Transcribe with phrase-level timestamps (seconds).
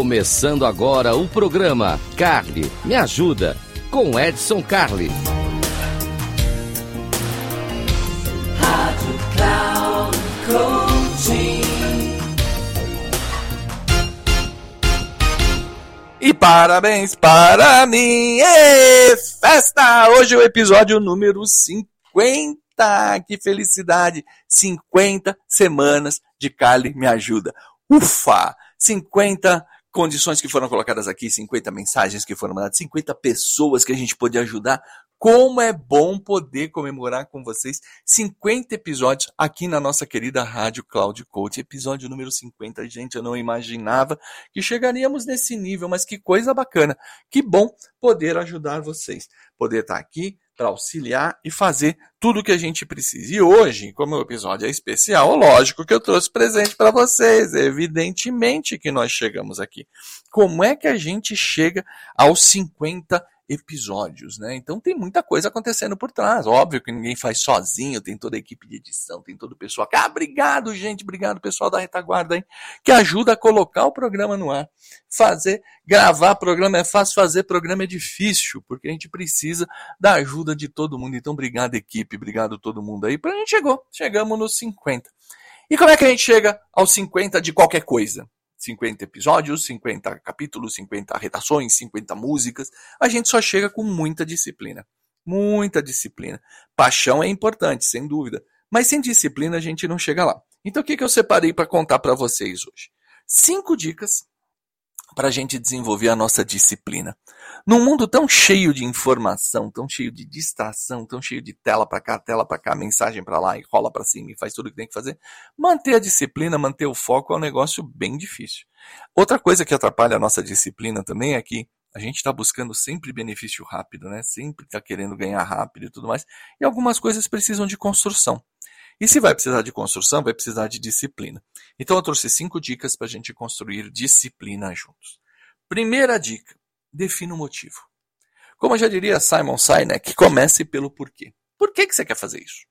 [0.00, 3.54] Começando agora o programa Carly Me Ajuda
[3.90, 5.10] com Edson Carli.
[8.58, 11.60] Rádio Cloud Coaching.
[16.18, 18.38] E parabéns para mim!
[18.40, 20.08] E festa!
[20.12, 23.20] Hoje é o episódio número 50.
[23.28, 24.24] Que felicidade!
[24.48, 27.52] 50 semanas de Cali Me Ajuda.
[27.90, 28.56] Ufa!
[28.78, 33.96] 50 condições que foram colocadas aqui, 50 mensagens que foram mandadas, 50 pessoas que a
[33.96, 34.82] gente pôde ajudar.
[35.18, 41.22] Como é bom poder comemorar com vocês 50 episódios aqui na nossa querida Rádio Cloud
[41.26, 41.60] Coach.
[41.60, 42.88] Episódio número 50.
[42.88, 44.18] Gente, eu não imaginava
[44.50, 46.96] que chegaríamos nesse nível, mas que coisa bacana.
[47.30, 47.68] Que bom
[48.00, 49.28] poder ajudar vocês.
[49.58, 53.34] Poder estar aqui para auxiliar e fazer tudo o que a gente precisa.
[53.34, 57.54] E hoje, como o episódio é especial, lógico que eu trouxe presente para vocês.
[57.54, 59.86] Evidentemente que nós chegamos aqui.
[60.30, 61.82] Como é que a gente chega
[62.14, 64.54] aos 50 episódios, né?
[64.54, 66.46] Então tem muita coisa acontecendo por trás.
[66.46, 69.88] Óbvio que ninguém faz sozinho, tem toda a equipe de edição, tem todo o pessoal.
[69.92, 72.44] Ah, obrigado, gente, obrigado pessoal da retaguarda aí,
[72.84, 74.70] que ajuda a colocar o programa no ar.
[75.10, 79.66] Fazer, gravar programa é fácil, fazer programa é difícil, porque a gente precisa
[79.98, 81.16] da ajuda de todo mundo.
[81.16, 83.18] Então, obrigado equipe, obrigado todo mundo aí.
[83.18, 85.10] Pra gente chegou, chegamos nos 50.
[85.68, 88.28] E como é que a gente chega aos 50 de qualquer coisa?
[88.60, 92.70] 50 episódios, 50 capítulos, 50 redações, 50 músicas.
[93.00, 94.86] A gente só chega com muita disciplina.
[95.24, 96.40] Muita disciplina.
[96.76, 98.42] Paixão é importante, sem dúvida.
[98.70, 100.40] Mas sem disciplina a gente não chega lá.
[100.64, 102.90] Então o que, que eu separei para contar para vocês hoje?
[103.26, 104.26] Cinco dicas
[105.14, 107.16] para a gente desenvolver a nossa disciplina.
[107.66, 112.00] Num mundo tão cheio de informação, tão cheio de distração, tão cheio de tela para
[112.00, 114.70] cá, tela para cá, mensagem para lá e rola para cima e faz tudo o
[114.70, 115.18] que tem que fazer,
[115.58, 118.66] manter a disciplina, manter o foco é um negócio bem difícil.
[119.14, 123.12] Outra coisa que atrapalha a nossa disciplina também é que a gente está buscando sempre
[123.12, 124.22] benefício rápido, né?
[124.22, 126.24] Sempre está querendo ganhar rápido e tudo mais.
[126.60, 128.40] E algumas coisas precisam de construção.
[129.00, 131.42] E se vai precisar de construção, vai precisar de disciplina.
[131.80, 135.18] Então eu trouxe cinco dicas para a gente construir disciplina juntos.
[135.66, 136.54] Primeira dica:
[136.92, 137.80] defina o motivo.
[138.58, 141.32] Como já diria Simon Sinek, comece pelo porquê.
[141.58, 142.66] Por que, que você quer fazer isso?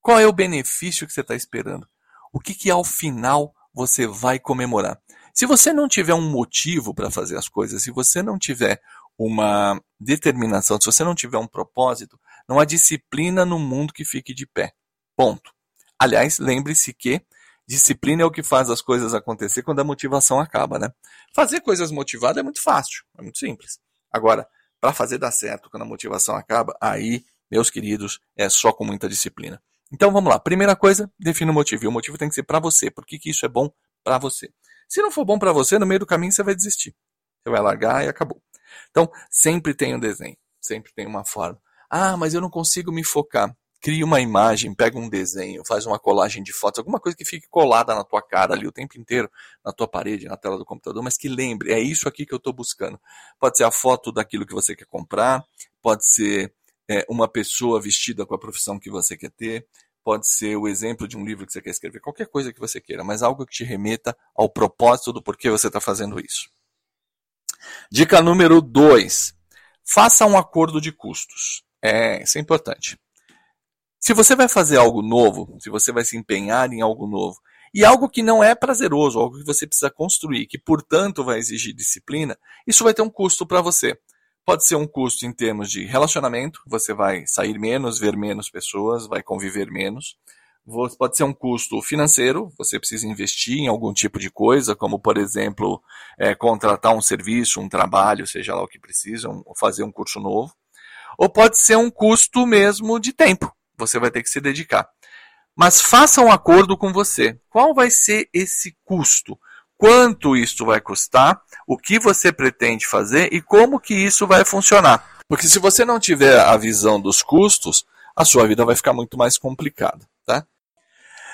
[0.00, 1.88] Qual é o benefício que você está esperando?
[2.32, 5.02] O que, que ao final você vai comemorar?
[5.34, 8.80] Se você não tiver um motivo para fazer as coisas, se você não tiver
[9.18, 14.32] uma determinação, se você não tiver um propósito, não há disciplina no mundo que fique
[14.32, 14.72] de pé.
[15.16, 15.52] Ponto.
[15.98, 17.20] Aliás, lembre-se que
[17.66, 20.92] disciplina é o que faz as coisas acontecer quando a motivação acaba, né?
[21.34, 23.78] Fazer coisas motivadas é muito fácil, é muito simples.
[24.12, 24.46] Agora,
[24.80, 29.08] para fazer dar certo quando a motivação acaba, aí, meus queridos, é só com muita
[29.08, 29.62] disciplina.
[29.92, 30.38] Então vamos lá.
[30.38, 31.84] Primeira coisa, defina o motivo.
[31.84, 32.90] E o motivo tem que ser para você.
[32.90, 33.70] Por que, que isso é bom
[34.02, 34.52] para você?
[34.88, 36.94] Se não for bom para você, no meio do caminho você vai desistir.
[37.42, 38.42] Você vai largar e acabou.
[38.90, 41.60] Então, sempre tem um desenho, sempre tem uma forma.
[41.88, 45.98] Ah, mas eu não consigo me focar cria uma imagem, pega um desenho, faz uma
[45.98, 49.30] colagem de fotos, alguma coisa que fique colada na tua cara ali o tempo inteiro,
[49.62, 52.38] na tua parede, na tela do computador, mas que lembre, é isso aqui que eu
[52.38, 52.98] estou buscando.
[53.38, 55.44] Pode ser a foto daquilo que você quer comprar,
[55.82, 56.50] pode ser
[56.88, 59.66] é, uma pessoa vestida com a profissão que você quer ter,
[60.02, 62.80] pode ser o exemplo de um livro que você quer escrever, qualquer coisa que você
[62.80, 66.48] queira, mas algo que te remeta ao propósito do porquê você está fazendo isso.
[67.92, 69.34] Dica número 2.
[69.84, 71.62] Faça um acordo de custos.
[71.82, 72.98] É, isso é importante.
[74.06, 77.40] Se você vai fazer algo novo, se você vai se empenhar em algo novo,
[77.72, 81.74] e algo que não é prazeroso, algo que você precisa construir, que portanto vai exigir
[81.74, 83.98] disciplina, isso vai ter um custo para você.
[84.44, 89.06] Pode ser um custo em termos de relacionamento, você vai sair menos, ver menos pessoas,
[89.06, 90.18] vai conviver menos.
[90.98, 95.16] Pode ser um custo financeiro, você precisa investir em algum tipo de coisa, como por
[95.16, 95.80] exemplo,
[96.18, 100.20] é, contratar um serviço, um trabalho, seja lá o que precisam, ou fazer um curso
[100.20, 100.52] novo.
[101.16, 104.88] Ou pode ser um custo mesmo de tempo você vai ter que se dedicar.
[105.56, 107.38] Mas faça um acordo com você.
[107.48, 109.38] Qual vai ser esse custo?
[109.76, 111.40] Quanto isso vai custar?
[111.66, 115.18] O que você pretende fazer e como que isso vai funcionar?
[115.28, 117.84] Porque se você não tiver a visão dos custos,
[118.14, 120.46] a sua vida vai ficar muito mais complicada, tá?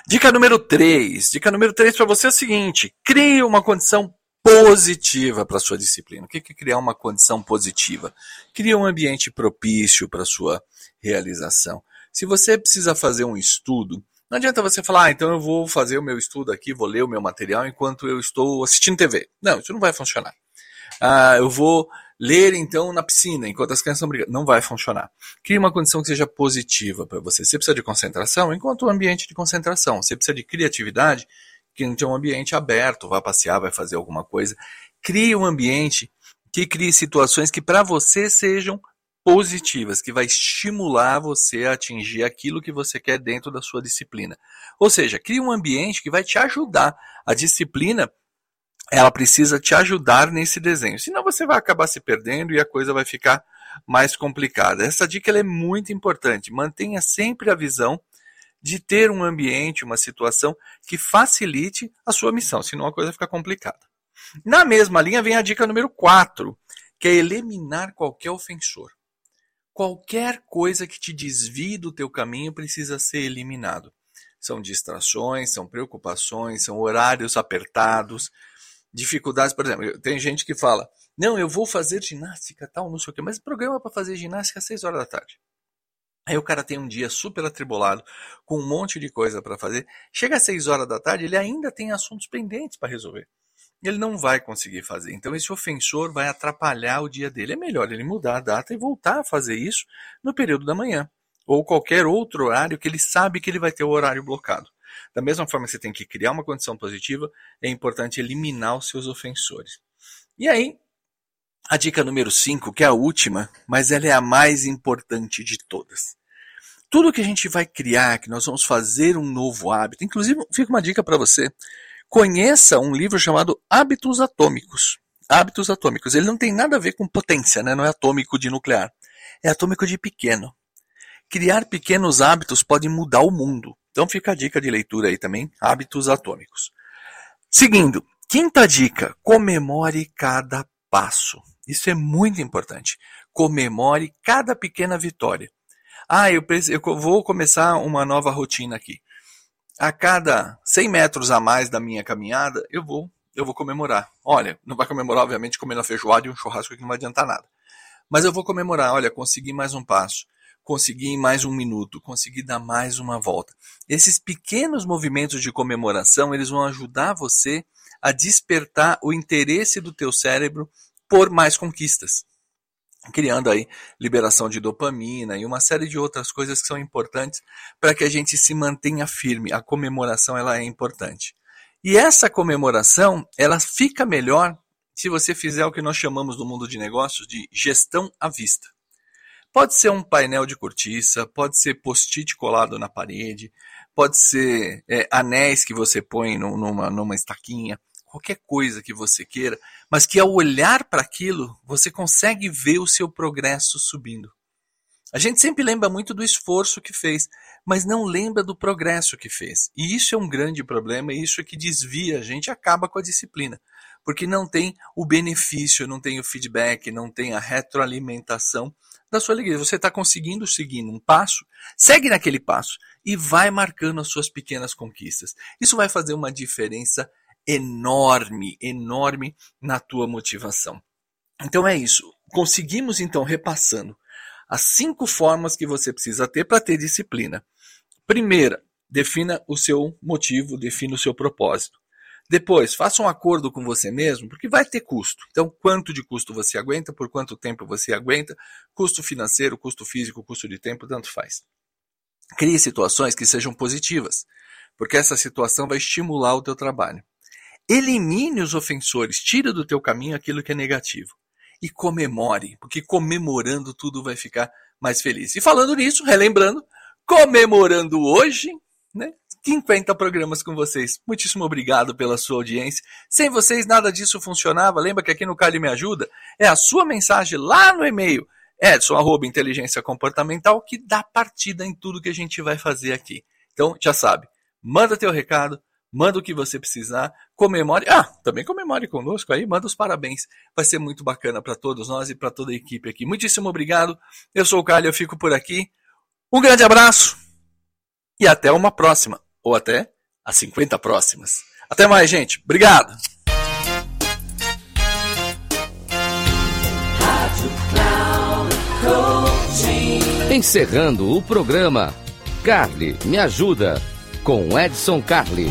[0.06, 1.30] Dica número 3.
[1.30, 6.24] Dica número 3 para você é o seguinte: crie uma condição positiva para sua disciplina.
[6.24, 8.14] O que é criar uma condição positiva?
[8.54, 10.62] Cria um ambiente propício para sua
[10.98, 11.82] realização.
[12.12, 15.98] Se você precisa fazer um estudo, não adianta você falar, ah, então eu vou fazer
[15.98, 19.28] o meu estudo aqui, vou ler o meu material enquanto eu estou assistindo TV.
[19.42, 20.32] Não, isso não vai funcionar.
[21.00, 24.30] Ah, eu vou ler então na piscina enquanto as crianças estão brigando.
[24.30, 25.10] Não vai funcionar.
[25.42, 27.44] Crie uma condição que seja positiva para você.
[27.44, 30.02] Você precisa de concentração, enquanto um ambiente de concentração.
[30.02, 31.26] Você precisa de criatividade,
[31.74, 34.54] que então um ambiente aberto, vá passear, vai fazer alguma coisa.
[35.02, 36.12] Crie um ambiente
[36.52, 38.80] que crie situações que para você sejam
[39.24, 44.36] positivas, que vai estimular você a atingir aquilo que você quer dentro da sua disciplina.
[44.78, 46.96] Ou seja, crie um ambiente que vai te ajudar.
[47.26, 48.10] A disciplina,
[48.90, 50.98] ela precisa te ajudar nesse desenho.
[50.98, 53.44] Senão você vai acabar se perdendo e a coisa vai ficar
[53.86, 54.84] mais complicada.
[54.84, 56.52] Essa dica é muito importante.
[56.52, 58.00] Mantenha sempre a visão
[58.62, 60.54] de ter um ambiente, uma situação
[60.86, 63.78] que facilite a sua missão, senão a coisa fica complicada.
[64.44, 66.56] Na mesma linha vem a dica número 4,
[66.98, 68.90] que é eliminar qualquer ofensor.
[69.80, 73.90] Qualquer coisa que te desvie do teu caminho precisa ser eliminado.
[74.38, 78.30] São distrações, são preocupações, são horários apertados,
[78.92, 80.86] dificuldades, por exemplo, tem gente que fala:
[81.16, 84.58] "Não, eu vou fazer ginástica, tal, não sei o quê", mas programa para fazer ginástica
[84.58, 85.40] às 6 horas da tarde.
[86.26, 88.04] Aí o cara tem um dia super atribulado,
[88.44, 89.86] com um monte de coisa para fazer.
[90.12, 93.26] Chega às 6 horas da tarde, ele ainda tem assuntos pendentes para resolver.
[93.82, 95.12] Ele não vai conseguir fazer.
[95.12, 97.54] Então esse ofensor vai atrapalhar o dia dele.
[97.54, 99.84] É melhor ele mudar a data e voltar a fazer isso
[100.22, 101.08] no período da manhã
[101.52, 104.70] ou qualquer outro horário que ele sabe que ele vai ter o horário blocado.
[105.12, 107.28] Da mesma forma que você tem que criar uma condição positiva,
[107.60, 109.80] é importante eliminar os seus ofensores.
[110.38, 110.78] E aí,
[111.68, 115.58] a dica número 5, que é a última, mas ela é a mais importante de
[115.58, 116.16] todas.
[116.88, 120.70] Tudo que a gente vai criar, que nós vamos fazer um novo hábito, inclusive fica
[120.70, 121.52] uma dica para você.
[122.10, 124.98] Conheça um livro chamado Hábitos Atômicos.
[125.28, 126.16] Hábitos Atômicos.
[126.16, 127.72] Ele não tem nada a ver com potência, né?
[127.72, 128.90] não é atômico de nuclear.
[129.44, 130.52] É atômico de pequeno.
[131.30, 133.76] Criar pequenos hábitos pode mudar o mundo.
[133.92, 136.72] Então fica a dica de leitura aí também, Hábitos Atômicos.
[137.48, 141.40] Seguindo, quinta dica, comemore cada passo.
[141.68, 142.98] Isso é muito importante.
[143.32, 145.48] Comemore cada pequena vitória.
[146.08, 149.00] Ah, eu, eu vou começar uma nova rotina aqui.
[149.82, 154.10] A cada 100 metros a mais da minha caminhada, eu vou, eu vou comemorar.
[154.22, 157.26] Olha, não vai comemorar, obviamente, comendo a feijoada e um churrasco que não vai adiantar
[157.26, 157.48] nada.
[158.06, 160.26] Mas eu vou comemorar, olha, consegui mais um passo,
[160.62, 163.54] consegui mais um minuto, consegui dar mais uma volta.
[163.88, 167.64] Esses pequenos movimentos de comemoração, eles vão ajudar você
[168.02, 170.68] a despertar o interesse do teu cérebro
[171.08, 172.26] por mais conquistas,
[173.12, 173.66] criando aí
[173.98, 177.40] liberação de dopamina e uma série de outras coisas que são importantes
[177.80, 179.52] para que a gente se mantenha firme.
[179.52, 181.34] A comemoração ela é importante.
[181.82, 184.58] E essa comemoração, ela fica melhor
[184.94, 188.68] se você fizer o que nós chamamos no mundo de negócios de gestão à vista.
[189.50, 193.50] Pode ser um painel de cortiça, pode ser post-it colado na parede,
[193.94, 199.56] pode ser é, anéis que você põe numa, numa estaquinha, qualquer coisa que você queira,
[199.88, 204.28] mas que ao olhar para aquilo, você consegue ver o seu progresso subindo.
[205.12, 207.28] A gente sempre lembra muito do esforço que fez,
[207.64, 209.70] mas não lembra do progresso que fez.
[209.76, 212.98] E isso é um grande problema, e isso é que desvia a gente acaba com
[212.98, 213.60] a disciplina.
[214.04, 218.74] Porque não tem o benefício, não tem o feedback, não tem a retroalimentação
[219.10, 219.58] da sua alegria.
[219.58, 221.44] Você está conseguindo seguir um passo,
[221.76, 225.34] segue naquele passo e vai marcando as suas pequenas conquistas.
[225.60, 227.10] Isso vai fazer uma diferença
[227.54, 230.82] enorme, enorme na tua motivação.
[231.42, 232.12] Então é isso.
[232.30, 233.96] Conseguimos então repassando
[234.48, 237.44] as cinco formas que você precisa ter para ter disciplina.
[238.06, 241.78] Primeira, defina o seu motivo, defina o seu propósito.
[242.28, 245.24] Depois, faça um acordo com você mesmo, porque vai ter custo.
[245.30, 248.36] Então, quanto de custo você aguenta, por quanto tempo você aguenta,
[248.72, 251.42] custo financeiro, custo físico, custo de tempo, tanto faz.
[252.38, 254.24] Crie situações que sejam positivas,
[254.76, 257.02] porque essa situação vai estimular o teu trabalho.
[257.70, 261.14] Elimine os ofensores, tira do teu caminho aquilo que é negativo.
[261.62, 264.50] E comemore, porque comemorando tudo vai ficar
[264.80, 265.36] mais feliz.
[265.36, 266.64] E falando nisso, relembrando,
[267.06, 268.50] comemorando hoje,
[268.92, 269.12] né?
[269.44, 270.98] 50 programas com vocês.
[271.06, 272.84] Muitíssimo obrigado pela sua audiência.
[273.08, 274.80] Sem vocês nada disso funcionava.
[274.80, 278.26] Lembra que aqui no Cali Me Ajuda é a sua mensagem lá no e-mail
[278.60, 283.24] edson arroba inteligência comportamental que dá partida em tudo que a gente vai fazer aqui.
[283.52, 284.28] Então já sabe,
[284.62, 285.60] manda teu recado,
[285.92, 287.86] manda o que você precisar, comemore.
[287.88, 290.26] Ah, também comemore conosco aí, manda os parabéns.
[290.54, 293.04] Vai ser muito bacana para todos nós e para toda a equipe aqui.
[293.04, 293.98] Muitíssimo obrigado.
[294.34, 295.70] Eu sou o Carlos, eu fico por aqui.
[296.32, 297.16] Um grande abraço
[298.20, 299.90] e até uma próxima, ou até
[300.24, 301.40] as 50 próximas.
[301.68, 302.40] Até mais, gente.
[302.44, 302.96] Obrigado.
[310.30, 311.92] Encerrando o programa,
[312.44, 313.82] Carly me ajuda
[314.22, 315.50] com Edson Carli.